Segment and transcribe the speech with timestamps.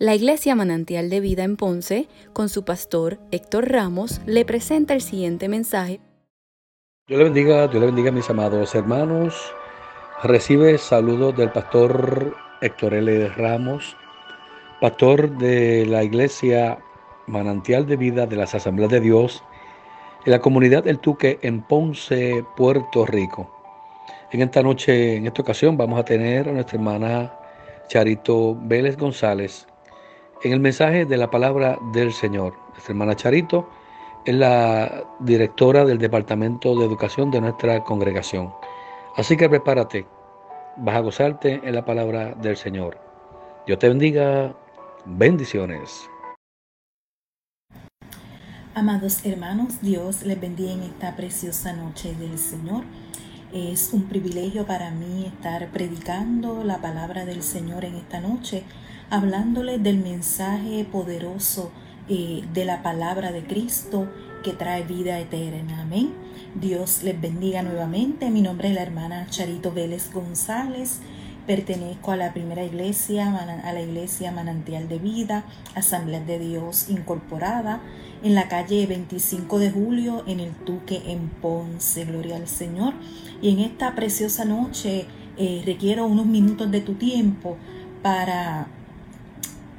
[0.00, 5.00] La Iglesia Manantial de Vida en Ponce, con su pastor Héctor Ramos, le presenta el
[5.00, 5.98] siguiente mensaje.
[7.08, 9.34] Dios le bendiga, Dios le bendiga mis amados hermanos.
[10.22, 13.28] Recibe saludos del pastor Héctor L.
[13.30, 13.96] Ramos,
[14.80, 16.78] pastor de la Iglesia
[17.26, 19.42] Manantial de Vida de las Asambleas de Dios
[20.24, 23.52] en la comunidad El Tuque en Ponce, Puerto Rico.
[24.30, 27.34] En esta noche, en esta ocasión, vamos a tener a nuestra hermana
[27.88, 29.66] Charito Vélez González
[30.42, 32.54] en el mensaje de la palabra del Señor.
[32.70, 33.68] Nuestra hermana Charito
[34.24, 38.52] es la directora del Departamento de Educación de nuestra congregación.
[39.16, 40.06] Así que prepárate,
[40.76, 42.98] vas a gozarte en la palabra del Señor.
[43.66, 44.54] Dios te bendiga,
[45.06, 46.08] bendiciones.
[48.74, 52.84] Amados hermanos, Dios les bendiga en esta preciosa noche del Señor.
[53.52, 58.62] Es un privilegio para mí estar predicando la palabra del Señor en esta noche
[59.10, 61.70] hablándole del mensaje poderoso
[62.08, 64.08] eh, de la palabra de Cristo
[64.42, 65.82] que trae vida eterna.
[65.82, 66.12] Amén.
[66.54, 68.30] Dios les bendiga nuevamente.
[68.30, 71.00] Mi nombre es la hermana Charito Vélez González.
[71.46, 77.80] Pertenezco a la primera iglesia, a la iglesia Manantial de Vida, Asamblea de Dios Incorporada,
[78.22, 82.04] en la calle 25 de julio, en el Tuque, en Ponce.
[82.04, 82.92] Gloria al Señor.
[83.40, 85.06] Y en esta preciosa noche
[85.38, 87.56] eh, requiero unos minutos de tu tiempo
[88.02, 88.68] para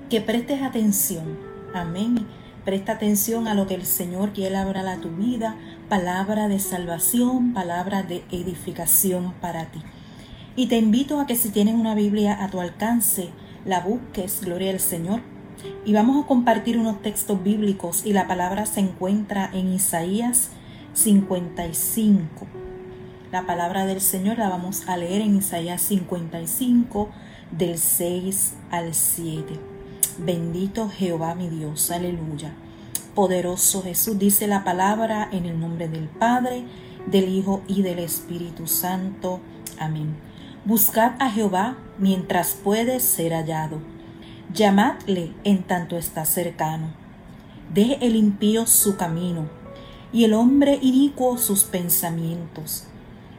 [0.10, 1.38] que prestes atención.
[1.74, 2.26] Amén.
[2.66, 5.56] Presta atención a lo que el Señor quiere hablar a tu vida,
[5.88, 9.82] palabra de salvación, palabra de edificación para ti.
[10.56, 13.30] Y te invito a que si tienes una Biblia a tu alcance,
[13.66, 15.22] la busques, gloria al Señor.
[15.86, 20.50] Y vamos a compartir unos textos bíblicos y la palabra se encuentra en Isaías
[20.94, 22.48] 55.
[23.32, 27.10] La palabra del Señor la vamos a leer en Isaías 55
[27.52, 29.79] del 6 al 7.
[30.22, 32.54] Bendito Jehová mi Dios, aleluya.
[33.16, 36.66] Poderoso Jesús dice la palabra en el nombre del Padre,
[37.08, 39.40] del Hijo y del Espíritu Santo.
[39.80, 40.18] Amén.
[40.66, 43.80] Buscad a Jehová mientras puede ser hallado.
[44.54, 46.92] Llamadle en tanto está cercano.
[47.74, 49.48] Deje el impío su camino
[50.12, 52.88] y el hombre inicuo sus pensamientos,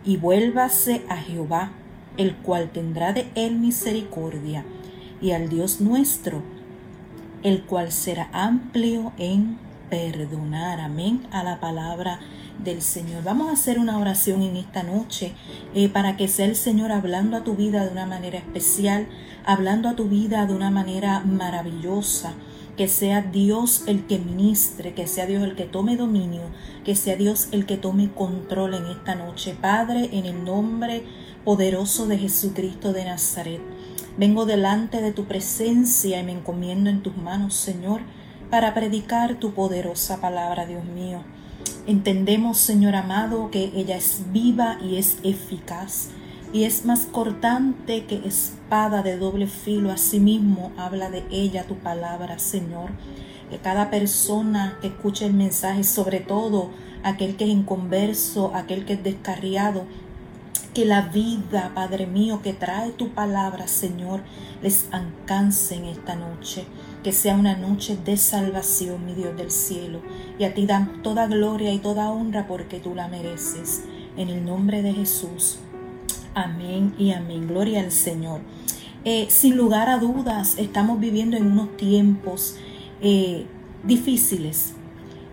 [0.03, 1.73] y vuélvase a Jehová,
[2.17, 4.65] el cual tendrá de él misericordia,
[5.21, 6.43] y al Dios nuestro,
[7.43, 9.59] el cual será amplio en
[9.89, 10.81] perdonar.
[10.81, 12.21] Amén a la palabra
[12.63, 13.25] del Señor.
[13.25, 15.33] Vamos a hacer una oración en esta noche
[15.75, 19.09] eh, para que sea el Señor hablando a tu vida de una manera especial,
[19.45, 22.35] hablando a tu vida de una manera maravillosa.
[22.77, 26.45] Que sea Dios el que ministre, que sea Dios el que tome dominio,
[26.83, 29.55] que sea Dios el que tome control en esta noche.
[29.61, 31.05] Padre, en el nombre
[31.45, 33.61] poderoso de Jesucristo de Nazaret.
[34.21, 38.03] Vengo delante de tu presencia y me encomiendo en tus manos, Señor,
[38.51, 41.23] para predicar tu poderosa palabra, Dios mío.
[41.87, 46.11] Entendemos, Señor amado, que ella es viva y es eficaz
[46.53, 49.91] y es más cortante que espada de doble filo.
[49.91, 52.91] Asimismo, habla de ella tu palabra, Señor.
[53.49, 56.69] Que cada persona que escuche el mensaje, sobre todo
[57.05, 59.87] aquel que es inconverso, aquel que es descarriado,
[60.75, 64.21] que la vida, Padre mío, que trae tu palabra, Señor,
[64.63, 66.65] les alcance en esta noche.
[67.03, 70.01] Que sea una noche de salvación, mi Dios del cielo.
[70.39, 73.83] Y a ti dan toda gloria y toda honra porque tú la mereces.
[74.17, 75.59] En el nombre de Jesús.
[76.35, 77.49] Amén y amén.
[77.49, 78.41] Gloria al Señor.
[79.05, 82.57] Eh, sin lugar a dudas, estamos viviendo en unos tiempos
[83.01, 83.47] eh,
[83.83, 84.75] difíciles.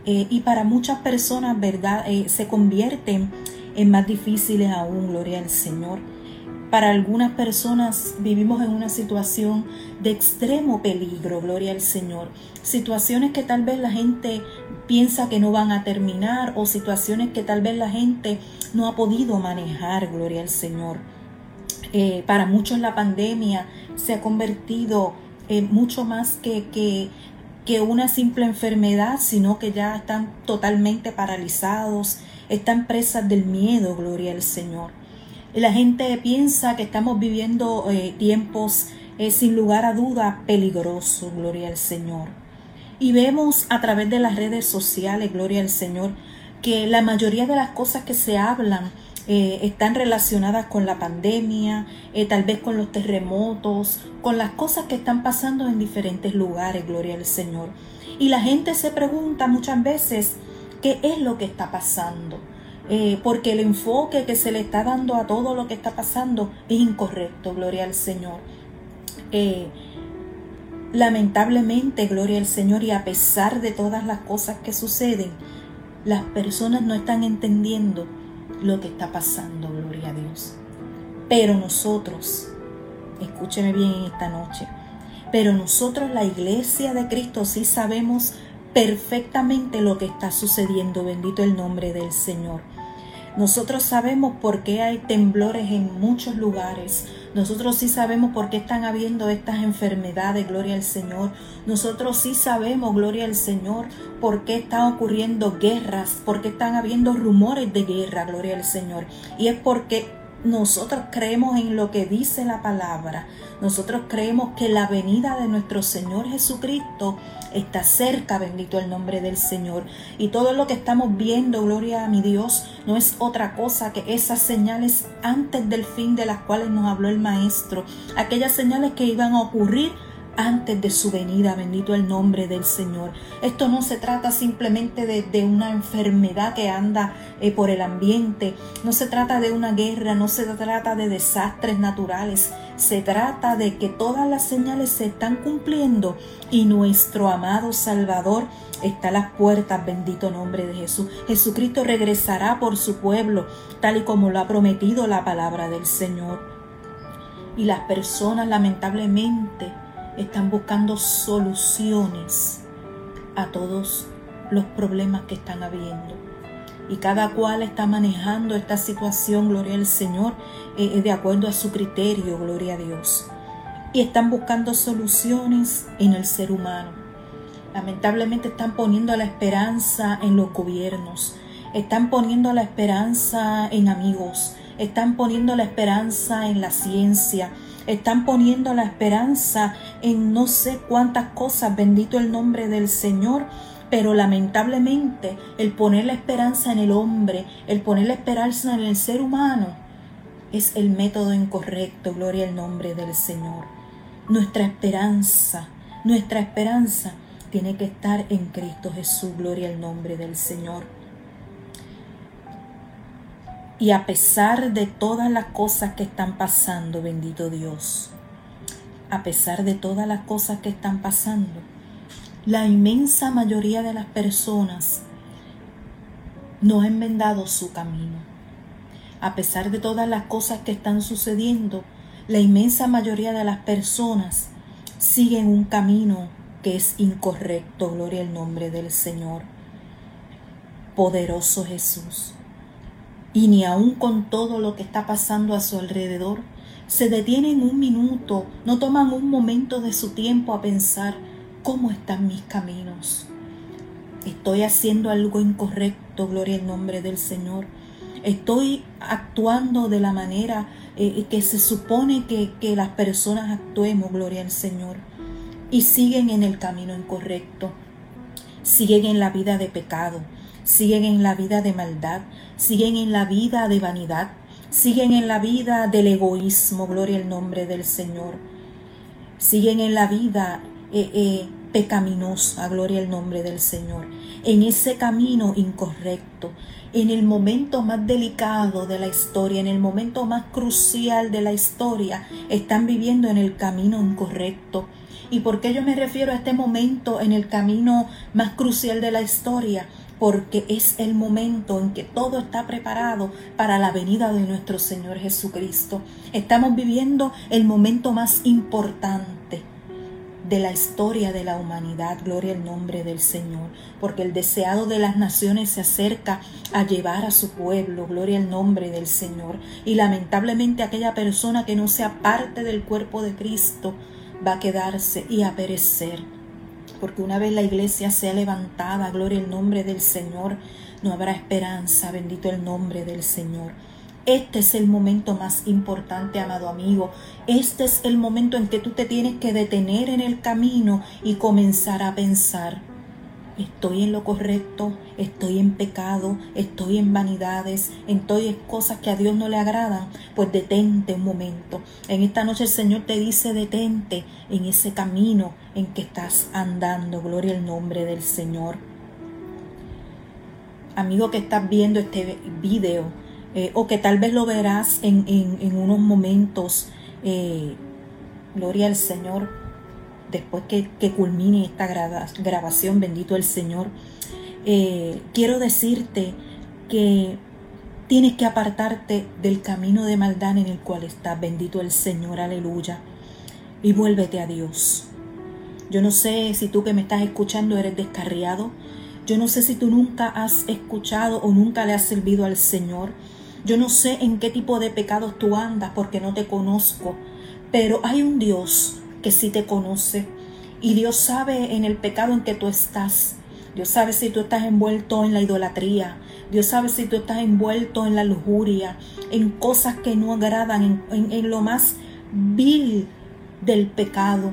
[0.05, 2.05] Eh, y para muchas personas, ¿verdad?
[2.27, 3.29] se convierten
[3.77, 5.99] es más difíciles aún, gloria al Señor.
[6.71, 9.65] Para algunas personas vivimos en una situación
[10.01, 12.29] de extremo peligro, gloria al Señor.
[12.61, 14.41] Situaciones que tal vez la gente
[14.87, 18.39] piensa que no van a terminar o situaciones que tal vez la gente
[18.73, 20.97] no ha podido manejar, gloria al Señor.
[21.93, 25.13] Eh, para muchos la pandemia se ha convertido
[25.47, 27.09] en mucho más que, que,
[27.63, 34.31] que una simple enfermedad, sino que ya están totalmente paralizados, están presas del miedo, gloria
[34.31, 34.91] al Señor.
[35.53, 41.69] La gente piensa que estamos viviendo eh, tiempos eh, sin lugar a duda peligrosos, gloria
[41.69, 42.27] al Señor.
[42.99, 46.11] Y vemos a través de las redes sociales, gloria al Señor,
[46.61, 48.91] que la mayoría de las cosas que se hablan
[49.27, 51.85] eh, están relacionadas con la pandemia,
[52.29, 57.15] tal vez con los terremotos, con las cosas que están pasando en diferentes lugares, gloria
[57.15, 57.69] al Señor.
[58.19, 60.37] Y la gente se pregunta muchas veces,
[60.87, 62.39] qué es lo que está pasando.
[62.89, 66.51] Eh, porque el enfoque que se le está dando a todo lo que está pasando
[66.69, 68.39] es incorrecto, gloria al Señor.
[69.33, 69.67] Eh,
[70.93, 75.31] Lamentablemente, gloria al Señor, y a pesar de todas las cosas que suceden,
[76.05, 78.07] las personas no están entendiendo
[78.63, 80.55] lo que está pasando, gloria a Dios.
[81.27, 82.47] Pero nosotros,
[83.19, 84.65] escúcheme bien en esta noche,
[85.29, 88.35] pero nosotros, la iglesia de Cristo, sí sabemos
[88.77, 91.03] perfectamente lo que está sucediendo.
[91.03, 92.61] Bendito el nombre del Señor.
[93.35, 97.07] Nosotros sabemos por qué hay temblores en muchos lugares.
[97.33, 101.31] Nosotros sí sabemos por qué están habiendo estas enfermedades, gloria al Señor.
[101.65, 103.87] Nosotros sí sabemos, gloria al Señor,
[104.21, 109.05] por qué están ocurriendo guerras, por qué están habiendo rumores de guerra, gloria al Señor.
[109.39, 110.05] Y es porque
[110.43, 113.27] nosotros creemos en lo que dice la palabra.
[113.59, 117.17] Nosotros creemos que la venida de nuestro Señor Jesucristo
[117.59, 119.83] está cerca, bendito el nombre del Señor.
[120.17, 124.03] Y todo lo que estamos viendo, gloria a mi Dios, no es otra cosa que
[124.07, 127.85] esas señales antes del fin de las cuales nos habló el Maestro.
[128.15, 129.91] Aquellas señales que iban a ocurrir
[130.37, 133.11] antes de su venida, bendito el nombre del Señor.
[133.41, 138.53] Esto no se trata simplemente de, una enfermedad que anda eh, por el ambiente,
[138.83, 143.77] no se trata de una guerra, no se trata de desastres naturales, se trata de
[143.77, 146.15] que todas las señales se están cumpliendo
[146.51, 148.45] y nuestro amado Salvador
[148.83, 151.07] está a las puertas, bendito nombre de Jesús.
[151.27, 153.47] Jesucristo regresará por su pueblo,
[153.81, 156.39] tal y como lo ha prometido la palabra del Señor.
[157.57, 159.73] Y las personas lamentablemente
[160.15, 162.61] están buscando soluciones
[163.35, 164.07] a todos
[164.51, 166.26] los problemas que están habiendo.
[166.89, 170.33] Y cada cual está manejando esta situación, gloria al Señor,
[170.77, 173.27] eh, eh, de acuerdo a su criterio, gloria a Dios.
[173.93, 176.91] Y están buscando soluciones en el ser humano.
[177.73, 181.35] Lamentablemente están poniendo la esperanza en los gobiernos,
[181.73, 187.51] están poniendo la esperanza en amigos, están poniendo la esperanza en la ciencia,
[187.87, 193.45] están poniendo la esperanza en no sé cuántas cosas, bendito el nombre del Señor,
[193.89, 198.95] pero lamentablemente el poner la esperanza en el hombre, el poner la esperanza en el
[198.95, 199.67] ser humano,
[200.51, 203.65] es el método incorrecto, gloria al nombre del Señor.
[204.29, 205.67] Nuestra esperanza,
[206.03, 207.13] nuestra esperanza
[207.49, 210.96] tiene que estar en Cristo Jesús, gloria al nombre del Señor.
[213.79, 218.09] Y a pesar de todas las cosas que están pasando, bendito Dios,
[219.11, 221.61] a pesar de todas las cosas que están pasando,
[222.47, 225.03] la inmensa mayoría de las personas
[226.59, 228.17] no han enmendado su camino.
[229.21, 231.83] A pesar de todas las cosas que están sucediendo,
[232.27, 234.47] la inmensa mayoría de las personas
[234.97, 236.29] siguen un camino
[236.63, 237.91] que es incorrecto.
[237.91, 239.43] Gloria al nombre del Señor.
[240.95, 242.33] Poderoso Jesús
[243.33, 246.39] y ni aun con todo lo que está pasando a su alrededor,
[246.87, 251.15] se detienen un minuto, no toman un momento de su tiempo a pensar
[251.61, 253.25] cómo están mis caminos.
[254.25, 257.65] Estoy haciendo algo incorrecto, gloria al nombre del Señor.
[258.23, 264.41] Estoy actuando de la manera eh, que se supone que, que las personas actuemos, gloria
[264.41, 264.97] al Señor.
[265.69, 267.71] Y siguen en el camino incorrecto.
[268.63, 270.21] Siguen en la vida de pecado
[270.67, 272.23] siguen en la vida de maldad,
[272.57, 274.31] siguen en la vida de vanidad,
[274.69, 278.35] siguen en la vida del egoísmo, gloria al nombre del Señor,
[279.37, 280.59] siguen en la vida
[280.91, 284.07] eh, eh, pecaminosa, gloria al nombre del Señor,
[284.43, 286.51] en ese camino incorrecto,
[286.91, 291.53] en el momento más delicado de la historia, en el momento más crucial de la
[291.53, 294.85] historia, están viviendo en el camino incorrecto.
[295.29, 299.11] ¿Y por qué yo me refiero a este momento en el camino más crucial de
[299.11, 299.87] la historia?
[300.19, 305.17] Porque es el momento en que todo está preparado para la venida de nuestro Señor
[305.17, 306.01] Jesucristo.
[306.33, 309.61] Estamos viviendo el momento más importante
[310.49, 313.69] de la historia de la humanidad, gloria al nombre del Señor,
[313.99, 316.39] porque el deseado de las naciones se acerca
[316.71, 321.75] a llevar a su pueblo, gloria al nombre del Señor, y lamentablemente aquella persona que
[321.75, 323.93] no sea parte del cuerpo de Cristo
[324.45, 326.36] va a quedarse y a perecer
[326.99, 330.57] porque una vez la iglesia sea levantada, gloria al nombre del Señor,
[331.03, 333.71] no habrá esperanza, bendito el nombre del Señor.
[334.25, 337.11] Este es el momento más importante, amado amigo.
[337.47, 341.35] Este es el momento en que tú te tienes que detener en el camino y
[341.35, 342.81] comenzar a pensar
[343.57, 349.15] estoy en lo correcto, estoy en pecado, estoy en vanidades, estoy en cosas que a
[349.15, 351.81] Dios no le agradan, pues detente un momento.
[352.07, 357.21] En esta noche el Señor te dice detente en ese camino en que estás andando.
[357.21, 358.77] Gloria al nombre del Señor.
[360.95, 363.05] Amigo que estás viendo este video
[363.53, 366.89] eh, o que tal vez lo verás en, unos momentos,
[367.23, 367.75] eh,
[368.55, 369.66] gloria al Señor
[370.31, 373.87] después que, culmine esta grabación, bendito el Señor,
[374.65, 376.33] eh, quiero decirte
[376.89, 377.37] que
[378.07, 382.99] tienes que apartarte del camino de maldad en el cual estás, bendito el Señor, aleluya,
[383.83, 385.05] y vuélvete a Dios.
[385.89, 388.71] Yo no sé si tú que me estás escuchando eres descarriado,
[389.25, 393.11] yo no sé si tú nunca has escuchado o nunca le has servido al Señor.
[393.65, 397.15] Yo no sé en qué tipo de pecados tú andas porque no te conozco,
[397.69, 400.25] pero hay un Dios que sí te conoce
[400.79, 403.35] y Dios sabe en el pecado en que tú estás.
[403.75, 406.15] Dios sabe si tú estás envuelto en la idolatría.
[406.49, 408.97] Dios sabe si tú estás envuelto en la lujuria,
[409.29, 411.95] en cosas que no agradan, en, en lo más
[412.31, 413.09] vil
[413.59, 414.51] del pecado.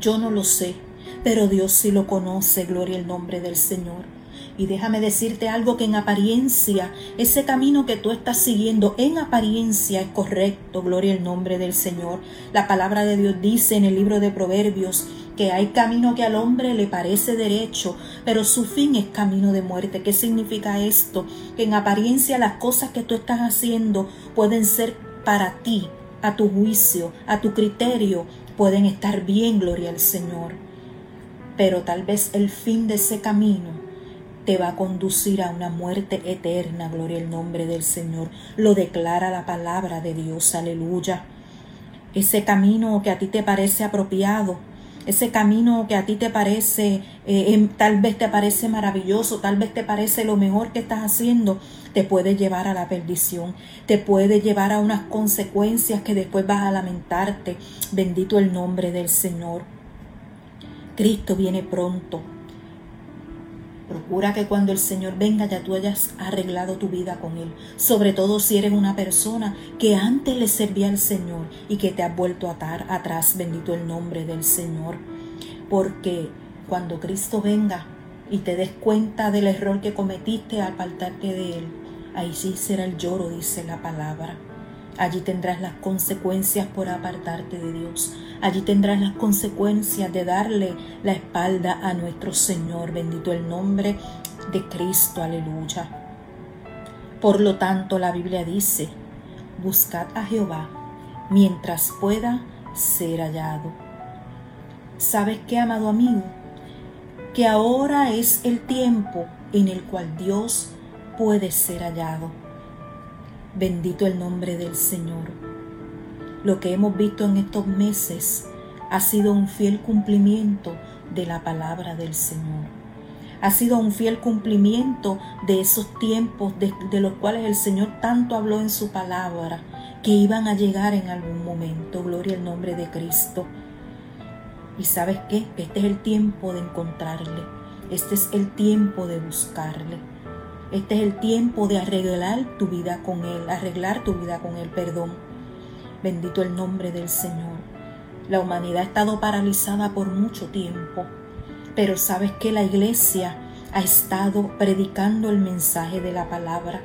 [0.00, 0.74] Yo no lo sé,
[1.22, 4.15] pero Dios sí lo conoce, gloria al nombre del Señor.
[4.58, 10.00] Y déjame decirte algo que en apariencia, ese camino que tú estás siguiendo, en apariencia
[10.00, 12.20] es correcto, gloria al nombre del Señor.
[12.54, 16.34] La palabra de Dios dice en el libro de Proverbios que hay camino que al
[16.34, 20.02] hombre le parece derecho, pero su fin es camino de muerte.
[20.02, 21.26] ¿Qué significa esto?
[21.58, 24.96] Que en apariencia las cosas que tú estás haciendo pueden ser
[25.26, 25.88] para ti,
[26.22, 28.24] a tu juicio, a tu criterio,
[28.56, 30.54] pueden estar bien, gloria al Señor.
[31.58, 33.85] Pero tal vez el fin de ese camino
[34.46, 38.30] te va a conducir a una muerte eterna, gloria al nombre del Señor.
[38.56, 41.24] Lo declara la palabra de Dios, aleluya.
[42.14, 44.58] Ese camino que a ti te parece apropiado,
[45.04, 49.56] ese camino que a ti te parece, eh, em, tal vez te parece maravilloso, tal
[49.56, 51.58] vez te parece lo mejor que estás haciendo,
[51.92, 53.54] te puede llevar a la perdición,
[53.86, 57.56] te puede llevar a unas consecuencias que después vas a lamentarte.
[57.92, 59.62] Bendito el nombre del Señor.
[60.96, 62.35] Cristo viene pronto.
[63.88, 67.52] Procura que cuando el Señor venga ya tú hayas arreglado tu vida con Él.
[67.76, 72.02] Sobre todo si eres una persona que antes le servía al Señor y que te
[72.02, 73.36] has vuelto a atar atrás.
[73.36, 74.96] Bendito el nombre del Señor.
[75.70, 76.28] Porque
[76.68, 77.86] cuando Cristo venga
[78.28, 81.68] y te des cuenta del error que cometiste al apartarte de Él,
[82.16, 84.36] ahí sí será el lloro, dice la palabra.
[84.98, 88.14] Allí tendrás las consecuencias por apartarte de Dios.
[88.40, 92.92] Allí tendrás las consecuencias de darle la espalda a nuestro Señor.
[92.92, 93.98] Bendito el nombre
[94.52, 95.22] de Cristo.
[95.22, 95.88] Aleluya.
[97.20, 98.88] Por lo tanto, la Biblia dice,
[99.62, 100.68] buscad a Jehová
[101.30, 102.42] mientras pueda
[102.74, 103.72] ser hallado.
[104.98, 106.22] ¿Sabes qué, amado amigo?
[107.34, 110.70] Que ahora es el tiempo en el cual Dios
[111.18, 112.45] puede ser hallado.
[113.58, 115.30] Bendito el nombre del Señor.
[116.44, 118.46] Lo que hemos visto en estos meses
[118.90, 120.76] ha sido un fiel cumplimiento
[121.14, 122.66] de la palabra del Señor.
[123.40, 128.60] Ha sido un fiel cumplimiento de esos tiempos de, los cuales el Señor tanto habló
[128.60, 129.62] en su palabra,
[130.02, 132.02] que iban a llegar en algún momento.
[132.02, 133.46] Gloria al nombre de Cristo.
[134.78, 135.46] Y sabes qué?
[135.56, 137.40] Este es el tiempo de encontrarle.
[137.90, 139.96] Este es el tiempo de buscarle.
[140.72, 144.68] Este es el tiempo de arreglar tu vida con Él, arreglar tu vida con Él,
[144.68, 145.12] perdón.
[146.02, 147.56] Bendito el nombre del Señor.
[148.28, 151.04] La humanidad ha estado paralizada por mucho tiempo,
[151.76, 153.36] pero sabes que la iglesia
[153.72, 156.80] ha estado predicando el mensaje de la palabra.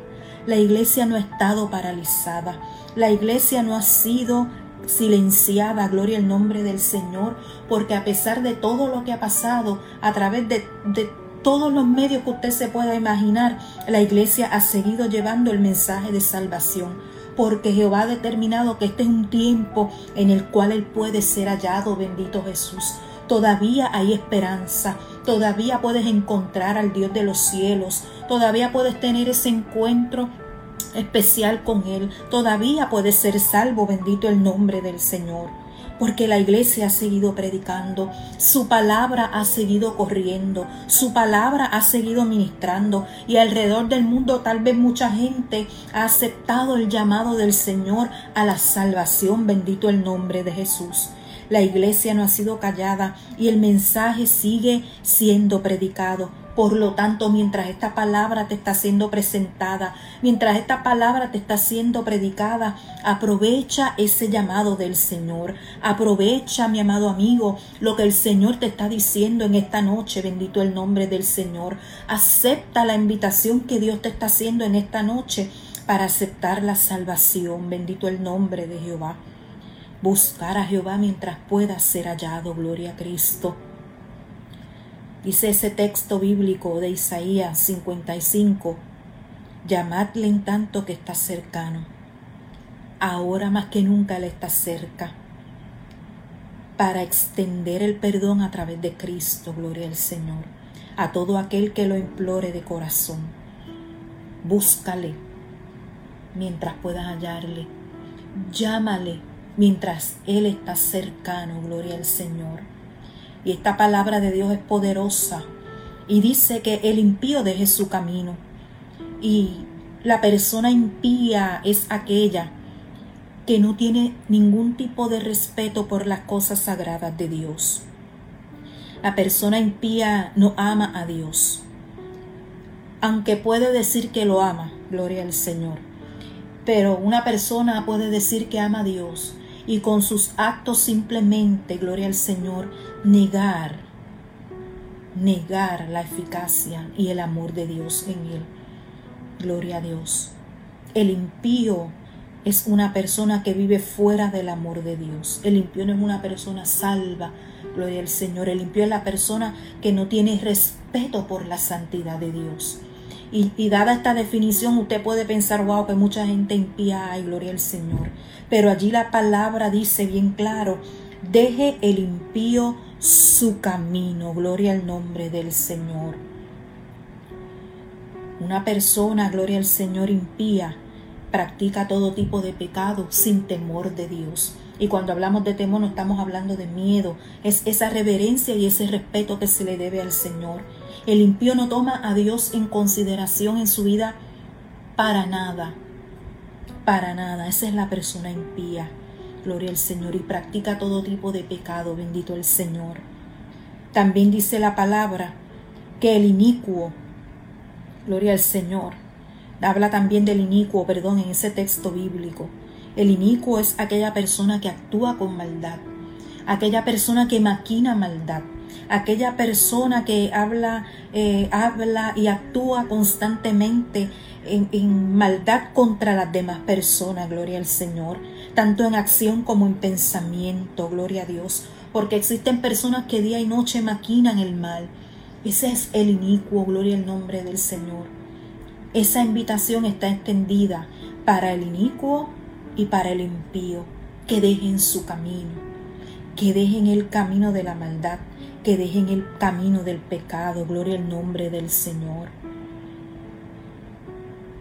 [0.46, 2.60] La iglesia no ha estado paralizada.
[2.96, 4.48] La iglesia no ha sido
[4.86, 7.36] silenciada, gloria al nombre del Señor,
[7.68, 11.10] porque a pesar de todo lo que ha pasado, a través de, de
[11.44, 13.58] todos los medios que usted se pueda imaginar,
[13.88, 16.96] la iglesia ha seguido llevando el mensaje de salvación,
[17.36, 21.48] porque Jehová ha determinado que este es un tiempo en el cual Él puede ser
[21.48, 22.96] hallado, bendito Jesús.
[23.28, 29.50] Todavía hay esperanza, todavía puedes encontrar al Dios de los cielos, todavía puedes tener ese
[29.50, 30.30] encuentro
[30.96, 35.61] especial con Él, todavía puedes ser salvo, bendito el nombre del Señor
[36.02, 42.26] porque la iglesia ha seguido predicando, su palabra ha seguido corriendo, su palabra ha seguido
[42.26, 48.10] ministrando y alrededor del mundo tal vez mucha gente ha aceptado el llamado del Señor
[48.34, 51.10] a la salvación, bendito el nombre de Jesús.
[51.52, 56.41] La iglesia no ha sido callada y el mensaje sigue siendo predicado.
[56.56, 61.58] Por lo tanto, mientras esta palabra te está siendo presentada, mientras esta palabra te está
[61.58, 65.56] siendo predicada, aprovecha ese llamado del Señor.
[65.82, 70.22] Aprovecha, mi amado amigo, lo que el Señor te está diciendo en esta noche.
[70.22, 71.78] Bendito el nombre del Señor.
[72.08, 75.50] Acepta la invitación que Dios te está haciendo en esta noche
[75.86, 77.70] para aceptar la salvación.
[77.70, 79.16] Bendito el nombre de Jehová.
[80.02, 82.54] Buscar a Jehová mientras pueda ser hallado.
[82.54, 83.56] Gloria a Cristo.
[85.24, 88.76] Dice ese texto bíblico de Isaías 55,
[89.68, 91.86] llamadle en tanto que está cercano.
[93.00, 95.12] Ahora más que nunca Él está cerca.
[96.76, 100.46] para extender el perdón a través de Cristo, gloria al Señor,
[100.98, 103.20] a todo aquel que lo implore de corazón.
[104.44, 105.14] Búscale
[106.34, 107.68] mientras puedas hallarle.
[108.52, 109.20] Llámale
[109.58, 112.62] mientras Él está cercano, gloria al Señor.
[113.44, 115.44] Y esta palabra de Dios es poderosa
[116.08, 118.36] y dice que el impío deje su camino.
[119.22, 119.66] Y
[120.04, 122.52] la persona impía es aquella
[123.46, 127.82] que no tiene ningún tipo de respeto por las cosas sagradas de Dios.
[129.02, 131.64] La persona impía no ama a Dios,
[133.02, 135.80] aunque puede decir que lo ama, gloria al Señor.
[136.66, 139.34] Pero una persona puede decir que ama a Dios
[139.66, 142.70] y con sus actos simplemente, gloria al Señor,
[143.04, 143.76] negar,
[145.16, 148.42] negar la eficacia y el amor de Dios en él.
[149.40, 150.32] Gloria a Dios.
[150.94, 151.90] El impío
[152.46, 155.42] es una persona que vive fuera del amor de Dios.
[155.44, 157.32] El impío no es una persona salva,
[157.76, 158.50] gloria al Señor.
[158.50, 162.82] El impío es la persona que no tiene respeto por la santidad de Dios.
[163.34, 167.60] Y, dada esta definición, usted puede pensar, wow, que mucha gente impía hay, gloria al
[167.60, 168.10] Señor.
[168.50, 170.80] Pero allí la palabra dice bien claro,
[171.32, 176.16] deje el impío su camino, gloria al nombre del Señor.
[178.40, 180.76] Una persona, gloria al Señor, impía,
[181.32, 184.54] practica todo tipo de pecado sin temor de Dios.
[184.78, 188.86] Y cuando hablamos de temor no estamos hablando de miedo, es esa reverencia y ese
[188.86, 190.62] respeto que se le debe al Señor.
[191.08, 194.14] El impío no toma a Dios en consideración en su vida
[194.96, 195.74] para nada,
[196.86, 197.48] para nada.
[197.48, 198.92] Esa es la persona impía.
[199.44, 202.98] Gloria al Señor y practica todo tipo de pecado, bendito el Señor.
[203.92, 205.34] También dice la palabra
[206.00, 206.92] que el inicuo,
[208.06, 208.94] gloria al Señor,
[209.62, 212.50] habla también del inicuo, perdón, en ese texto bíblico.
[212.96, 215.78] El inicuo es aquella persona que actúa con maldad,
[216.46, 218.42] aquella persona que maquina maldad,
[218.90, 224.10] aquella persona que habla, eh, habla y actúa constantemente
[224.46, 228.18] en, en, maldad contra las demás personas, gloria al Señor,
[228.54, 233.48] tanto en acción como en pensamiento, gloria a Dios, porque existen personas que día y
[233.48, 234.88] noche maquinan el mal.
[235.44, 238.06] Ese es el inicuo, gloria al nombre del Señor.
[238.94, 240.88] Esa invitación está extendida
[241.26, 242.30] para el inicuo
[242.76, 243.86] y para el impío,
[244.28, 245.50] que dejen su camino,
[246.36, 248.20] que dejen el camino de la maldad,
[248.64, 252.30] que dejen el camino del pecado, gloria al nombre del Señor.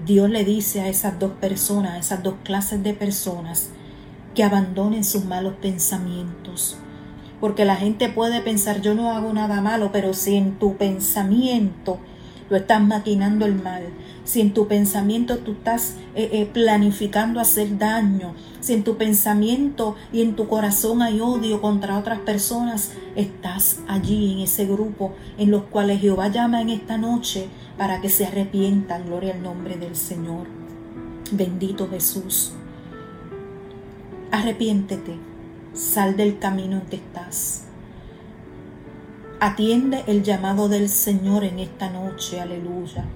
[0.07, 3.70] Dios le dice a esas dos personas, a esas dos clases de personas,
[4.40, 6.79] que abandonen sus malos pensamientos.
[7.42, 11.98] Porque la gente puede pensar, yo no hago nada malo, pero si en tu pensamiento
[12.48, 13.83] lo estás maquinando el mal,
[14.24, 19.94] si en tu pensamiento tú estás eh, eh, planificando hacer daño, si en tu pensamiento
[20.11, 25.50] y en tu corazón hay odio contra otras personas, estás allí en ese grupo en
[25.50, 29.05] los cuales Jehová llama en esta noche para que se arrepientan.
[29.05, 30.46] Gloria al nombre del Señor.
[31.31, 32.55] Bendito Jesús.
[34.33, 35.16] Arrepiéntete,
[35.75, 37.64] sal del camino en que estás.
[39.40, 43.07] Atiende el llamado del Señor en esta noche, aleluya.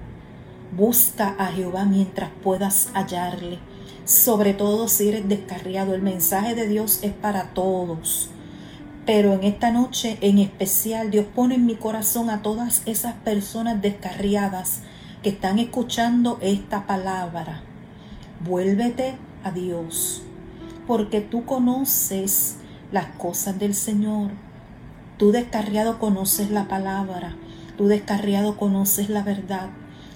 [0.75, 3.59] Busca a Jehová mientras puedas hallarle,
[4.03, 5.95] sobre todo si eres descarriado.
[5.95, 8.29] El mensaje de Dios es para todos.
[9.05, 13.81] Pero en esta noche en especial Dios pone en mi corazón a todas esas personas
[13.81, 14.81] descarriadas
[15.23, 17.61] que están escuchando esta palabra.
[18.43, 20.24] Vuélvete a Dios,
[20.87, 22.57] porque tú conoces
[22.91, 24.31] las cosas del Señor
[25.17, 27.37] Tú descarriado conoces la palabra,
[27.77, 29.69] tú descarriado conoces la verdad,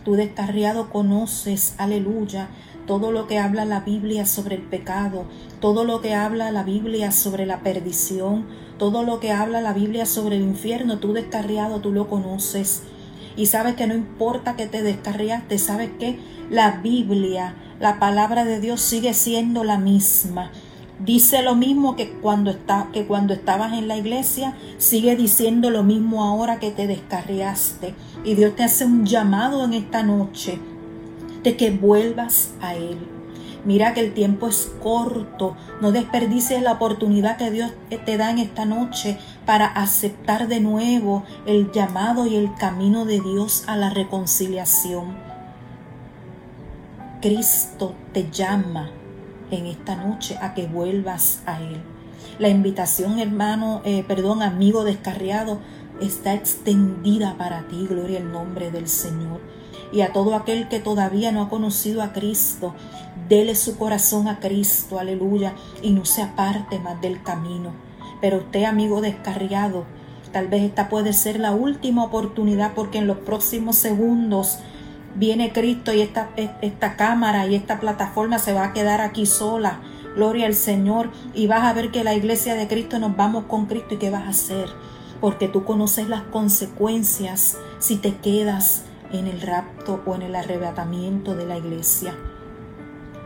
[0.03, 2.49] tú descarriado conoces, aleluya,
[2.85, 5.23] todo lo que habla la Biblia sobre el pecado,
[5.61, 8.45] todo lo que habla la Biblia sobre la perdición,
[8.77, 12.83] todo lo que habla la Biblia sobre el infierno, tú descarriado, tú lo conoces.
[13.37, 18.59] Y sabes que no importa que te descarriaste, sabes que la Biblia, la palabra de
[18.59, 20.51] Dios sigue siendo la misma.
[20.99, 25.81] Dice lo mismo que cuando, está, que cuando estabas en la iglesia, sigue diciendo lo
[25.83, 27.95] mismo ahora que te descarriaste.
[28.25, 30.59] Y Dios te hace un llamado en esta noche
[31.41, 32.97] de que vuelvas a Él.
[33.63, 35.55] Mira que el tiempo es corto.
[35.79, 37.71] No desperdicies la oportunidad que Dios
[38.05, 43.21] te da en esta noche para aceptar de nuevo el llamado y el camino de
[43.21, 45.17] Dios a la reconciliación.
[47.21, 48.91] Cristo te llama
[49.51, 51.81] en esta noche a que vuelvas a Él.
[52.37, 55.59] La invitación, hermano, eh, perdón, amigo descarriado,
[55.99, 59.41] está extendida para ti, gloria al nombre del Señor.
[59.91, 62.75] Y a todo aquel que todavía no ha conocido a Cristo,
[63.27, 67.73] dele su corazón a Cristo, aleluya, y no se aparte más del camino.
[68.21, 69.85] Pero usted, amigo descarriado,
[70.31, 74.59] tal vez esta puede ser la última oportunidad porque en los próximos segundos
[75.15, 79.81] viene Cristo y esta, esta cámara y esta plataforma se va a quedar aquí sola.
[80.15, 81.09] Gloria al Señor.
[81.33, 83.95] Y vas a ver que la iglesia de Cristo nos vamos con Cristo.
[83.95, 84.69] ¿Y qué vas a hacer?
[85.21, 91.35] Porque tú conoces las consecuencias si te quedas en el rapto o en el arrebatamiento
[91.35, 92.15] de la iglesia.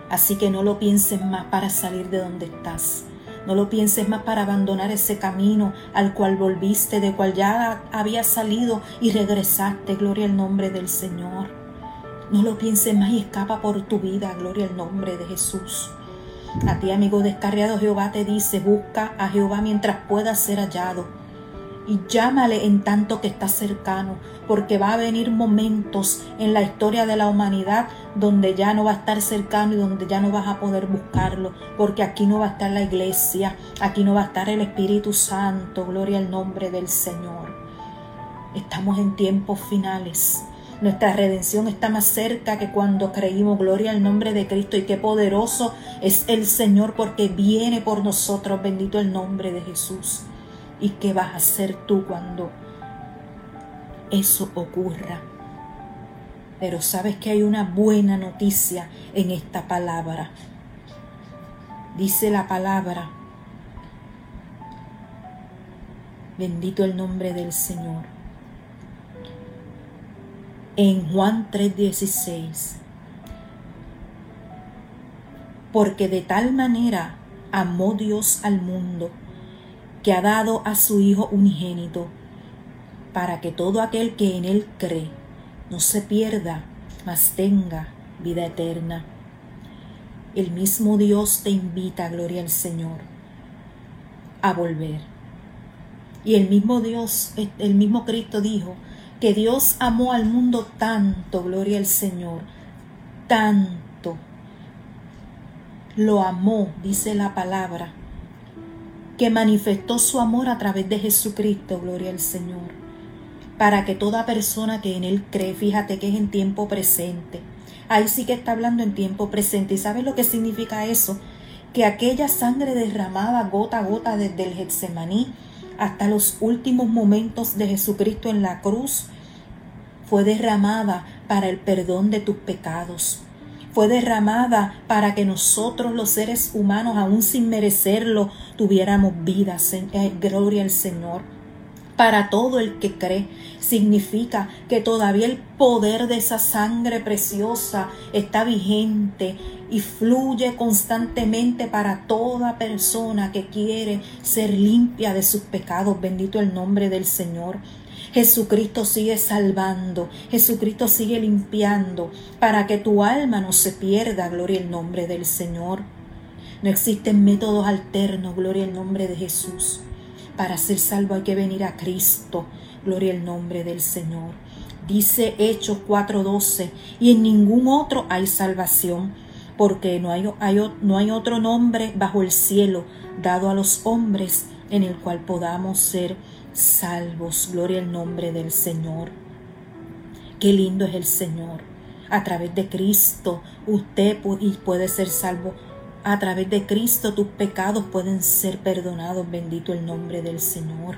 [0.09, 3.05] Así que no lo pienses más para salir de donde estás.
[3.47, 8.27] No lo pienses más para abandonar ese camino al cual volviste, de cual ya habías
[8.27, 9.95] salido y regresaste.
[9.95, 11.62] Gloria al nombre del Señor.
[12.31, 14.33] No lo pienses más y escapa por tu vida.
[14.37, 15.89] Gloria al nombre de Jesús.
[16.67, 21.05] A ti, amigo descarriado, Jehová te dice, busca a Jehová mientras pueda ser hallado
[21.87, 24.15] y llámale en tanto que está cercano,
[24.47, 28.91] porque va a venir momentos en la historia de la humanidad donde ya no va
[28.91, 32.45] a estar cercano y donde ya no vas a poder buscarlo, porque aquí no va
[32.45, 36.71] a estar la iglesia, aquí no va a estar el Espíritu Santo, gloria al nombre
[36.71, 37.53] del Señor.
[38.55, 40.43] Estamos en tiempos finales.
[40.83, 43.57] Nuestra redención está más cerca que cuando creímos.
[43.57, 48.61] Gloria al nombre de Cristo y qué poderoso es el Señor porque viene por nosotros.
[48.61, 50.23] Bendito el nombre de Jesús.
[50.81, 52.51] ¿Y qué vas a hacer tú cuando
[54.11, 55.21] eso ocurra?
[56.59, 60.31] Pero sabes que hay una buena noticia en esta palabra.
[61.97, 63.09] Dice la palabra,
[66.37, 68.12] bendito el nombre del Señor.
[70.75, 72.77] En Juan 3:16,
[75.71, 77.13] porque de tal manera
[77.51, 79.11] amó Dios al mundo
[80.01, 82.07] que ha dado a su Hijo unigénito,
[83.13, 85.11] para que todo aquel que en Él cree
[85.69, 86.63] no se pierda,
[87.05, 87.89] mas tenga
[88.23, 89.05] vida eterna.
[90.33, 92.97] El mismo Dios te invita, gloria al Señor,
[94.41, 95.01] a volver.
[96.25, 98.75] Y el mismo Dios, el mismo Cristo dijo
[99.23, 102.41] que Dios amó al mundo tanto, gloria al Señor,
[103.29, 104.17] tanto.
[105.95, 107.93] Lo amó, dice la palabra,
[109.17, 112.67] que manifestó su amor a través de Jesucristo, gloria al Señor,
[113.57, 117.39] para que toda persona que en Él cree, fíjate que es en tiempo presente,
[117.87, 121.17] ahí sí que está hablando en tiempo presente, ¿y sabes lo que significa eso?
[121.71, 125.31] Que aquella sangre derramada gota a gota desde el Getsemaní
[125.77, 129.07] hasta los últimos momentos de Jesucristo en la cruz,
[130.13, 133.21] fue derramada para el perdón de tus pecados
[133.73, 139.57] fue derramada para que nosotros los seres humanos, aún sin merecerlo, tuviéramos vida.
[139.71, 141.23] Eh, gloria al Señor.
[141.97, 143.27] Para todo el que cree,
[143.59, 149.37] significa que todavía el poder de esa sangre preciosa está vigente
[149.71, 155.99] y fluye constantemente para toda persona que quiere ser limpia de sus pecados.
[155.99, 157.57] Bendito el nombre del Señor.
[158.13, 164.69] Jesucristo sigue salvando, Jesucristo sigue limpiando para que tu alma no se pierda, gloria al
[164.69, 165.81] nombre del Señor.
[166.61, 169.79] No existen métodos alternos, gloria al nombre de Jesús.
[170.37, 172.45] Para ser salvo hay que venir a Cristo,
[172.85, 174.31] gloria al nombre del Señor.
[174.87, 179.13] Dice Hechos 4:12, y en ningún otro hay salvación,
[179.57, 180.23] porque no hay,
[180.81, 182.85] no hay otro nombre bajo el cielo
[183.23, 186.15] dado a los hombres en el cual podamos ser
[186.53, 187.49] salvos.
[187.51, 189.09] Gloria al nombre del Señor.
[190.39, 191.61] Qué lindo es el Señor.
[192.09, 194.17] A través de Cristo usted
[194.63, 195.53] puede ser salvo.
[196.03, 199.29] A través de Cristo tus pecados pueden ser perdonados.
[199.29, 200.97] Bendito el nombre del Señor.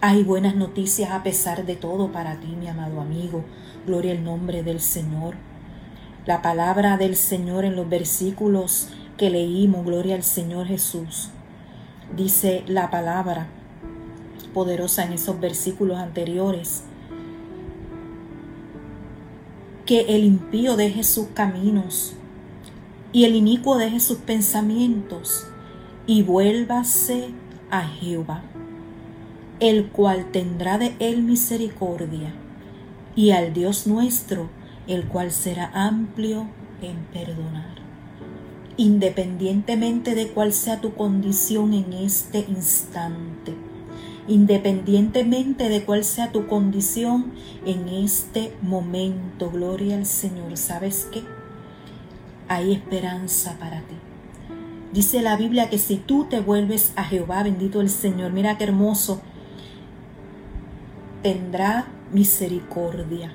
[0.00, 3.44] Hay buenas noticias a pesar de todo para ti, mi amado amigo.
[3.86, 5.34] Gloria al nombre del Señor.
[6.26, 11.28] La palabra del Señor en los versículos que leímos, gloria al Señor Jesús.
[12.16, 13.48] Dice la palabra,
[14.52, 16.84] poderosa en esos versículos anteriores.
[19.86, 22.14] Que el impío deje sus caminos
[23.12, 25.46] y el inicuo deje sus pensamientos
[26.06, 27.30] y vuélvase
[27.70, 28.42] a Jehová,
[29.58, 32.32] el cual tendrá de él misericordia,
[33.16, 34.48] y al Dios nuestro,
[34.86, 36.46] el cual será amplio
[36.82, 37.76] en perdonar.
[38.76, 43.54] Independientemente de cuál sea tu condición en este instante,
[44.30, 47.32] independientemente de cuál sea tu condición
[47.66, 49.50] en este momento.
[49.50, 50.56] Gloria al Señor.
[50.56, 51.24] ¿Sabes qué?
[52.48, 53.96] Hay esperanza para ti.
[54.92, 58.64] Dice la Biblia que si tú te vuelves a Jehová, bendito el Señor, mira qué
[58.64, 59.20] hermoso,
[61.22, 63.32] tendrá misericordia.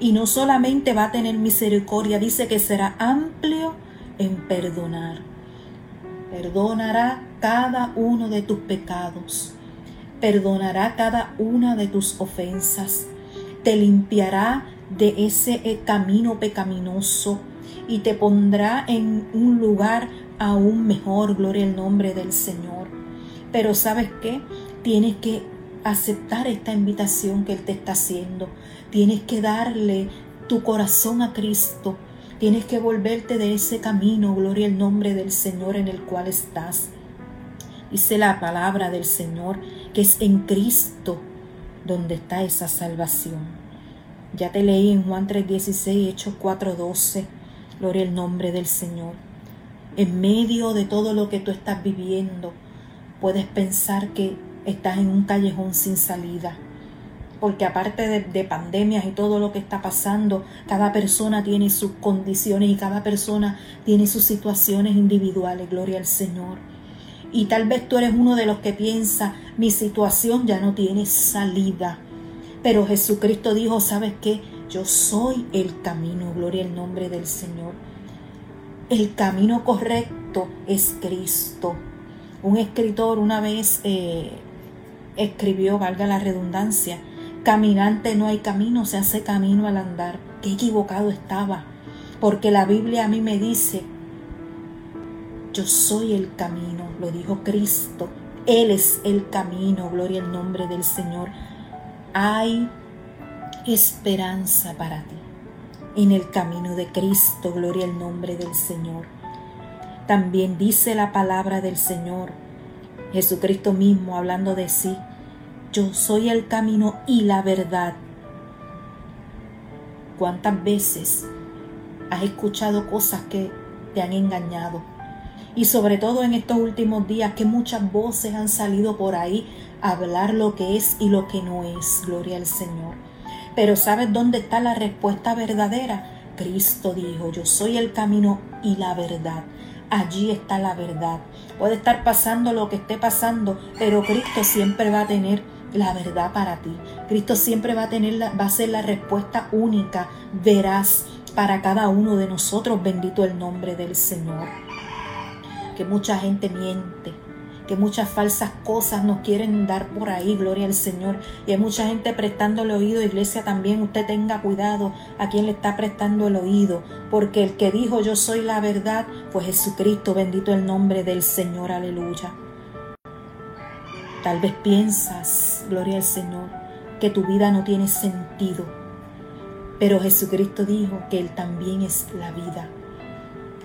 [0.00, 3.74] Y no solamente va a tener misericordia, dice que será amplio
[4.18, 5.31] en perdonar.
[6.32, 9.52] Perdonará cada uno de tus pecados,
[10.18, 13.06] perdonará cada una de tus ofensas,
[13.62, 14.64] te limpiará
[14.96, 17.38] de ese eh, camino pecaminoso
[17.86, 22.88] y te pondrá en un lugar aún mejor, gloria al nombre del Señor.
[23.52, 24.40] Pero sabes qué?
[24.82, 25.42] Tienes que
[25.84, 28.48] aceptar esta invitación que Él te está haciendo.
[28.90, 30.08] Tienes que darle
[30.48, 31.96] tu corazón a Cristo.
[32.42, 36.88] Tienes que volverte de ese camino, gloria al nombre del Señor en el cual estás.
[37.92, 39.60] Dice la palabra del Señor
[39.94, 41.20] que es en Cristo
[41.84, 43.38] donde está esa salvación.
[44.34, 47.26] Ya te leí en Juan 3:16, Hechos 4:12.
[47.78, 49.14] Gloria al nombre del Señor.
[49.96, 52.54] En medio de todo lo que tú estás viviendo,
[53.20, 56.56] puedes pensar que estás en un callejón sin salida.
[57.42, 61.90] Porque aparte de, de, pandemias y todo lo que está pasando, cada persona tiene sus
[62.00, 65.68] condiciones y cada persona tiene sus situaciones individuales.
[65.68, 66.58] Gloria al Señor.
[67.32, 71.04] Y tal vez tú eres uno de los que piensa, mi situación ya no tiene
[71.04, 71.98] salida.
[72.62, 74.40] Pero Jesucristo dijo, ¿sabes qué?
[74.70, 77.72] Yo soy el camino, gloria al nombre del Señor.
[78.88, 81.74] El camino correcto es Cristo.
[82.42, 84.30] Un escritor una vez eh,
[85.16, 86.98] escribió, valga la redundancia,
[87.42, 90.18] caminante no hay camino, se hace camino al andar.
[90.42, 91.64] Qué equivocado estaba,
[92.20, 93.82] porque la Biblia a mí me dice,
[95.52, 98.08] yo soy el camino, lo dijo Cristo,
[98.46, 101.28] Él es el camino, gloria al nombre del Señor
[102.14, 102.68] hay
[103.66, 105.16] esperanza para ti.
[105.96, 109.04] En el camino de Cristo, gloria al nombre del Señor.
[110.06, 112.30] También dice la palabra del Señor,
[113.12, 114.96] Jesucristo mismo hablando de sí,
[115.72, 117.94] yo soy el camino y la verdad.
[120.18, 121.26] ¿Cuántas veces
[122.10, 123.50] has escuchado cosas que
[123.94, 124.82] te han engañado?
[125.54, 129.46] Y sobre todo en estos últimos días que muchas voces han salido por ahí
[129.80, 132.02] a hablar lo que es y lo que no es.
[132.04, 132.94] Gloria al Señor.
[133.56, 136.10] Pero ¿sabes dónde está la respuesta verdadera?
[136.36, 139.44] Cristo dijo, yo soy el camino y la verdad.
[139.88, 141.20] Allí está la verdad.
[141.58, 146.32] Puede estar pasando lo que esté pasando, pero Cristo siempre va a tener la verdad
[146.32, 146.76] para ti.
[147.08, 150.08] Cristo siempre va a tener la, va a ser la respuesta única,
[150.44, 152.82] veraz para cada uno de nosotros.
[152.82, 154.48] Bendito el nombre del Señor
[155.76, 157.12] que mucha gente miente,
[157.66, 161.16] que muchas falsas cosas nos quieren dar por ahí, gloria al Señor.
[161.46, 165.76] Y hay mucha gente prestándole oído, iglesia también, usted tenga cuidado a quien le está
[165.76, 170.66] prestando el oído, porque el que dijo yo soy la verdad, pues Jesucristo, bendito el
[170.66, 172.32] nombre del Señor, aleluya.
[174.22, 176.48] Tal vez piensas, gloria al Señor,
[177.00, 178.64] que tu vida no tiene sentido,
[179.80, 182.68] pero Jesucristo dijo que Él también es la vida.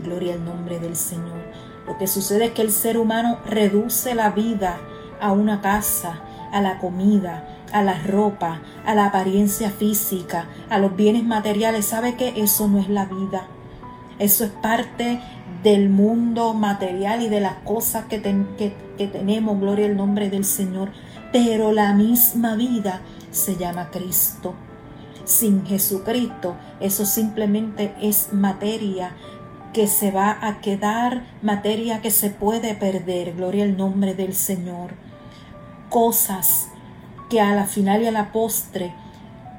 [0.03, 1.37] Gloria al nombre del Señor.
[1.85, 4.77] Lo que sucede es que el ser humano reduce la vida
[5.21, 10.95] a una casa, a la comida, a la ropa, a la apariencia física, a los
[10.95, 11.85] bienes materiales.
[11.85, 13.45] ¿Sabe que eso no es la vida?
[14.17, 15.21] Eso es parte
[15.63, 20.91] del mundo material y de las cosas que, que tenemos, gloria al nombre del Señor.
[21.31, 24.55] Pero la misma vida se llama Cristo.
[25.25, 29.11] Sin Jesucristo, eso simplemente es materia
[29.73, 34.91] que se va a quedar, materia que se puede perder, gloria al nombre del Señor.
[35.89, 36.69] Cosas
[37.29, 38.93] que a la final y a la postre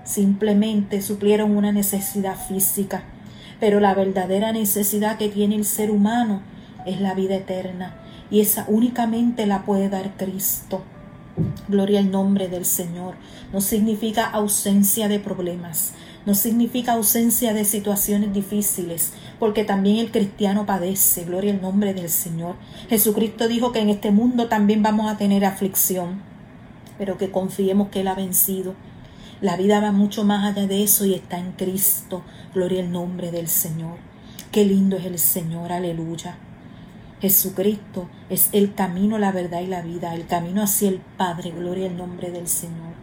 [0.05, 3.03] simplemente suplieron una necesidad física,
[3.61, 6.42] pero la verdadera necesidad que tiene el ser humano
[6.87, 7.94] es la vida eterna
[8.31, 10.83] y esa únicamente la puede dar Cristo.
[11.68, 13.14] Gloria al nombre del Señor.
[13.53, 15.94] No significa ausencia de problemas,
[16.27, 21.25] no significa ausencia de situaciones difíciles, porque también el cristiano padece.
[21.25, 22.57] Gloria al nombre del Señor.
[22.88, 26.21] Jesucristo dijo que en este mundo también vamos a tener aflicción,
[26.99, 28.75] pero que confiemos que Él ha vencido.
[29.40, 32.22] La vida va mucho más allá de eso y está en Cristo.
[32.55, 33.98] Gloria al nombre del Señor.
[34.51, 36.37] Qué lindo es el Señor, aleluya.
[37.20, 41.87] Jesucristo es el camino, la verdad y la vida, el camino hacia el Padre, gloria
[41.87, 42.94] al nombre del Señor.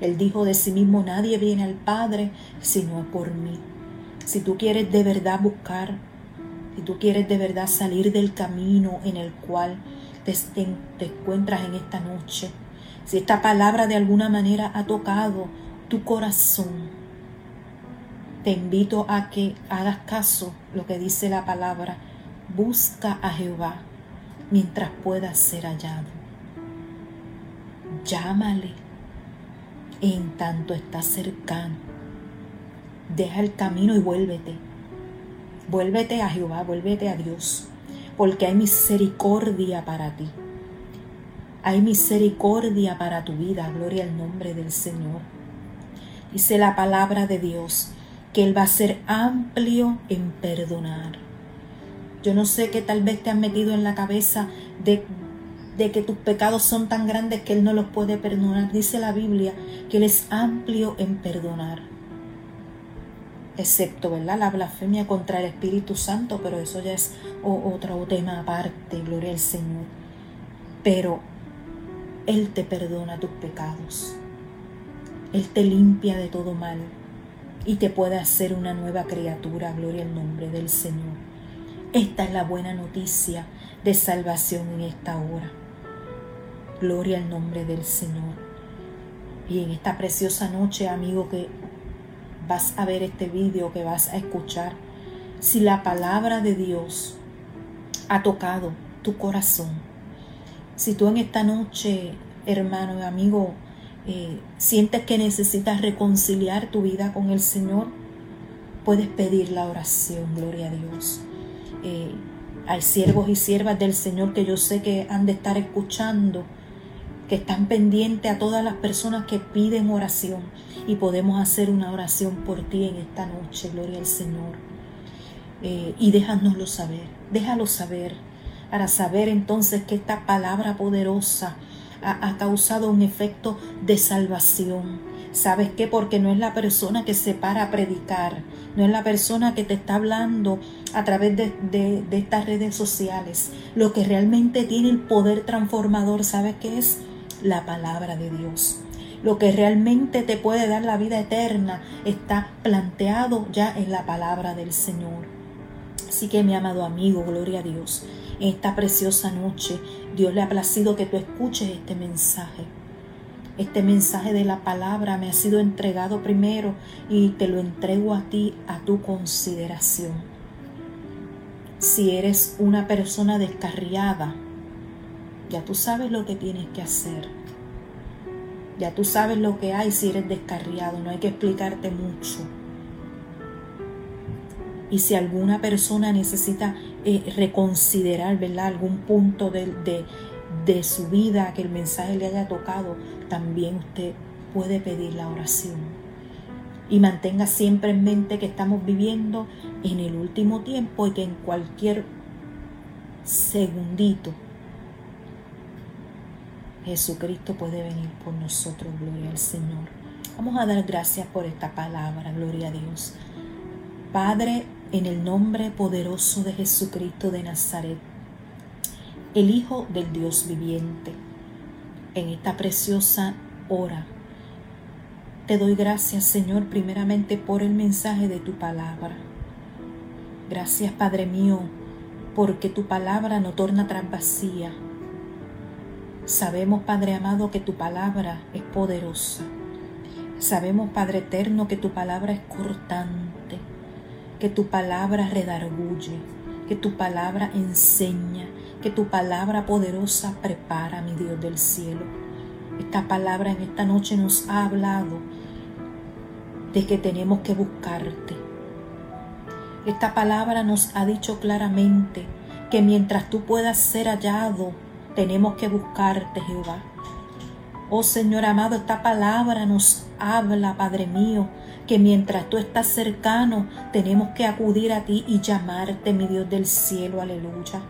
[0.00, 3.58] Él dijo de sí mismo, nadie viene al Padre sino por mí.
[4.24, 5.98] Si tú quieres de verdad buscar,
[6.76, 9.78] si tú quieres de verdad salir del camino en el cual
[10.24, 10.34] te,
[10.98, 12.50] te encuentras en esta noche,
[13.04, 15.48] si esta palabra de alguna manera ha tocado
[15.94, 16.90] tu corazón,
[18.42, 21.98] te invito a que hagas caso lo que dice la palabra
[22.56, 23.76] Busca a Jehová
[24.50, 26.08] mientras pueda ser hallado.
[28.04, 28.72] Llámale
[30.00, 31.76] en tanto está cercano.
[33.14, 34.56] Deja el camino y vuélvete.
[35.70, 37.68] Vuélvete a Jehová, vuélvete a Dios.
[38.16, 40.28] porque hay misericordia para ti.
[41.62, 45.33] Hay misericordia para tu vida, gloria al nombre del Señor.
[46.34, 47.90] Dice la palabra de Dios
[48.32, 51.12] que Él va a ser amplio en perdonar.
[52.24, 54.48] Yo no sé qué tal vez te han metido en la cabeza
[54.82, 55.04] de,
[55.78, 58.72] de que tus pecados son tan grandes que Él no los puede perdonar.
[58.72, 59.52] Dice la Biblia
[59.88, 61.82] que Él es amplio en perdonar.
[63.56, 64.36] Excepto, ¿verdad?
[64.36, 67.12] La blasfemia contra el Espíritu Santo, pero eso ya es
[67.44, 69.84] otro tema aparte, gloria al Señor.
[70.82, 71.20] Pero
[72.26, 74.16] Él te perdona tus pecados.
[75.34, 76.78] Él te limpia de todo mal
[77.66, 81.16] y te puede hacer una nueva criatura, gloria al nombre del Señor.
[81.92, 83.44] Esta es la buena noticia
[83.82, 85.50] de salvación en esta hora.
[86.80, 88.36] Gloria al nombre del Señor.
[89.48, 91.48] Y en esta preciosa noche, amigo, que
[92.46, 94.74] vas a ver este vídeo, que vas a escuchar,
[95.40, 97.16] si la palabra de Dios
[98.08, 98.70] ha tocado
[99.02, 99.70] tu corazón,
[100.76, 102.12] si tú en esta noche,
[102.46, 103.54] hermano y amigo,
[104.06, 107.88] eh, sientes que necesitas reconciliar tu vida con el Señor,
[108.84, 111.20] puedes pedir la oración, gloria a Dios.
[111.82, 112.12] Eh,
[112.66, 116.44] hay siervos y siervas del Señor que yo sé que han de estar escuchando
[117.28, 120.42] que están pendientes a todas las personas que piden oración
[120.86, 124.56] y podemos hacer una oración por ti en esta noche, gloria al Señor.
[125.62, 128.14] Eh, y déjanoslo saber, déjalo saber,
[128.70, 131.56] para saber entonces que esta palabra poderosa
[132.04, 135.00] ha, causado un efecto de salvación.
[135.32, 135.88] ¿Sabes qué?
[135.88, 138.42] Porque no es la persona que se para a predicar,
[138.76, 140.60] no es la persona que te está hablando
[140.92, 143.50] a través de, de, de estas redes sociales.
[143.74, 146.98] Lo que realmente tiene el poder transformador, ¿sabes qué es?
[147.44, 148.80] la palabra de Dios.
[149.22, 154.54] Lo que realmente te puede dar la vida eterna está planteado ya en la palabra
[154.54, 155.26] del Señor.
[156.08, 158.04] Así que mi amado amigo, gloria a Dios,
[158.40, 159.78] en esta preciosa noche
[160.16, 162.64] Dios le ha placido que tú escuches este mensaje.
[163.56, 166.74] Este mensaje de la palabra me ha sido entregado primero
[167.08, 170.12] y te lo entrego a ti a tu consideración.
[171.78, 174.34] Si eres una persona descarriada,
[175.50, 177.28] ya tú sabes lo que tienes que hacer.
[178.78, 182.40] Ya tú sabes lo que hay si eres descarriado, no hay que explicarte mucho.
[184.90, 186.74] Y si alguna persona necesita
[187.36, 188.66] reconsiderar, ¿verdad?
[188.66, 190.04] Algún punto de, de,
[190.64, 192.96] de su vida que el mensaje le haya tocado,
[193.28, 194.12] también usted
[194.52, 195.76] puede pedir la oración.
[196.90, 199.46] Y mantenga siempre en mente que estamos viviendo
[199.82, 202.04] en el último tiempo y que en cualquier
[203.24, 204.32] segundito
[206.84, 209.88] Jesucristo puede venir por nosotros, gloria al Señor.
[210.36, 213.14] Vamos a dar gracias por esta palabra, gloria a Dios.
[214.12, 217.98] Padre, en el nombre poderoso de Jesucristo de Nazaret,
[219.34, 221.10] el Hijo del Dios viviente,
[222.14, 223.34] en esta preciosa
[223.68, 224.06] hora,
[225.48, 229.16] te doy gracias, Señor, primeramente por el mensaje de tu palabra.
[230.48, 231.58] Gracias, Padre mío,
[232.36, 234.72] porque tu palabra no torna tras vacía,
[236.24, 239.42] Sabemos, Padre amado, que tu palabra es poderosa.
[240.38, 243.58] Sabemos, Padre eterno, que tu palabra es cortante,
[244.38, 246.18] que tu palabra redarguye,
[246.68, 248.46] que tu palabra enseña,
[248.82, 252.04] que tu palabra poderosa prepara, mi Dios del cielo.
[252.78, 255.20] Esta palabra en esta noche nos ha hablado
[256.72, 258.34] de que tenemos que buscarte.
[259.86, 262.26] Esta palabra nos ha dicho claramente
[262.70, 264.72] que mientras tú puedas ser hallado
[265.14, 266.82] tenemos que buscarte, Jehová.
[267.90, 271.48] Oh Señor amado, esta palabra nos habla, Padre mío,
[271.86, 276.66] que mientras tú estás cercano, tenemos que acudir a ti y llamarte, mi Dios del
[276.66, 277.80] cielo, aleluya.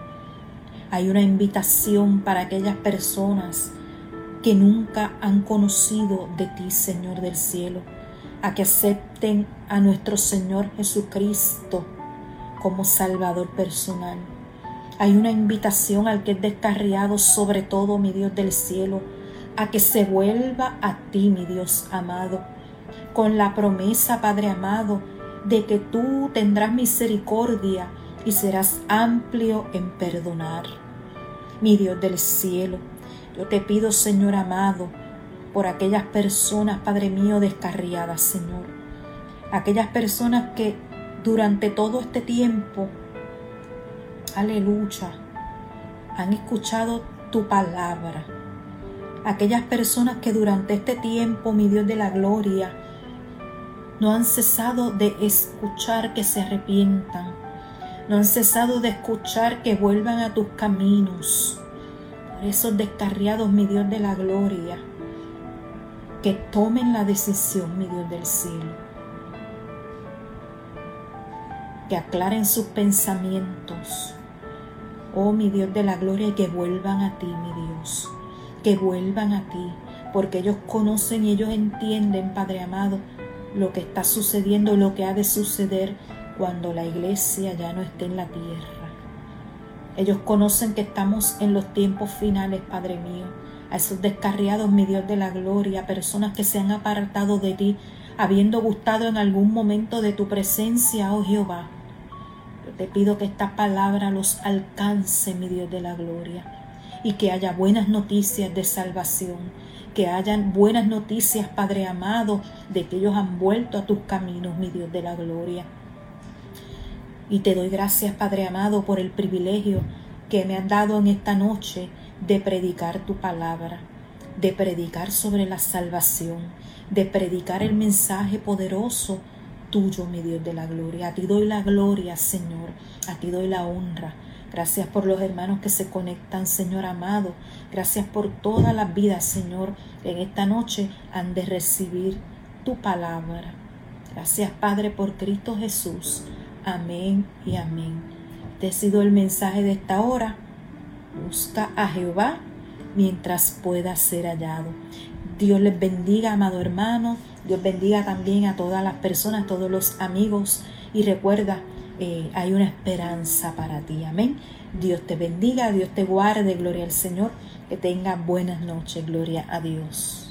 [0.90, 3.72] Hay una invitación para aquellas personas
[4.42, 7.80] que nunca han conocido de ti, Señor del cielo,
[8.42, 11.84] a que acepten a nuestro Señor Jesucristo
[12.60, 14.18] como Salvador personal.
[14.98, 19.00] Hay una invitación al que es descarriado, sobre todo, mi Dios del cielo,
[19.56, 22.53] a que se vuelva a ti, mi Dios amado,
[23.14, 25.00] con la promesa, Padre amado,
[25.44, 27.86] de que tú tendrás misericordia
[28.26, 30.64] y serás amplio en perdonar.
[31.60, 32.78] Mi Dios del cielo,
[33.38, 34.88] yo te pido, Señor amado,
[35.52, 38.66] por aquellas personas, Padre mío, descarriadas, Señor.
[39.52, 40.74] Aquellas personas que
[41.22, 42.88] durante todo este tiempo
[44.34, 45.12] aleluya,
[46.16, 48.26] han escuchado tu palabra.
[49.24, 52.83] Aquellas personas que durante este tiempo, mi Dios de la gloria,
[54.04, 57.32] no han cesado de escuchar que se arrepientan.
[58.06, 61.58] no han cesado de escuchar que vuelvan a tus caminos.
[62.34, 64.76] Por esos descarriados, mi Dios de la gloria,
[66.22, 68.72] que tomen la decisión, mi Dios del cielo.
[71.88, 74.14] Que aclaren sus pensamientos.
[75.14, 78.10] Oh, mi Dios de la gloria, y que vuelvan a ti, mi Dios.
[78.62, 79.72] Que vuelvan a ti,
[80.12, 82.98] porque ellos conocen y ellos entienden, Padre amado,
[83.54, 85.94] lo que está sucediendo, lo que ha de suceder
[86.38, 88.84] cuando la iglesia ya no esté en la tierra.
[89.96, 93.26] Ellos conocen que estamos en los tiempos finales, Padre mío,
[93.70, 97.76] a esos descarriados, mi Dios de la gloria, personas que se han apartado de ti,
[98.18, 101.68] habiendo gustado en algún momento de tu presencia, oh Jehová.
[102.66, 106.44] Yo te pido que esta palabra los alcance, mi Dios de la gloria,
[107.04, 109.38] y que haya buenas noticias de salvación,
[109.94, 114.68] que hayan buenas noticias, Padre amado, de que ellos han vuelto a tus caminos, mi
[114.68, 115.64] Dios de la gloria.
[117.30, 119.80] Y te doy gracias, Padre amado, por el privilegio
[120.28, 121.88] que me han dado en esta noche
[122.26, 123.78] de predicar tu palabra,
[124.40, 126.38] de predicar sobre la salvación,
[126.90, 129.20] de predicar el mensaje poderoso
[129.70, 131.08] tuyo, mi Dios de la gloria.
[131.08, 132.70] A ti doy la gloria, Señor,
[133.08, 134.14] a ti doy la honra.
[134.52, 137.34] Gracias por los hermanos que se conectan, Señor amado.
[137.74, 142.18] Gracias por todas las vidas, Señor, en esta noche han de recibir
[142.64, 143.52] tu palabra.
[144.14, 146.22] Gracias, Padre, por Cristo Jesús.
[146.64, 148.00] Amén y amén.
[148.60, 150.36] Te he sido el mensaje de esta hora.
[151.26, 152.36] Busca a Jehová
[152.94, 154.66] mientras pueda ser hallado.
[155.40, 157.16] Dios les bendiga, amado hermano.
[157.44, 160.62] Dios bendiga también a todas las personas, todos los amigos.
[160.92, 161.58] Y recuerda,
[161.98, 164.04] eh, hay una esperanza para ti.
[164.04, 164.36] Amén.
[164.80, 167.30] Dios te bendiga, Dios te guarde, gloria al Señor.
[167.68, 170.23] Que tenga buenas noches, gloria a Dios.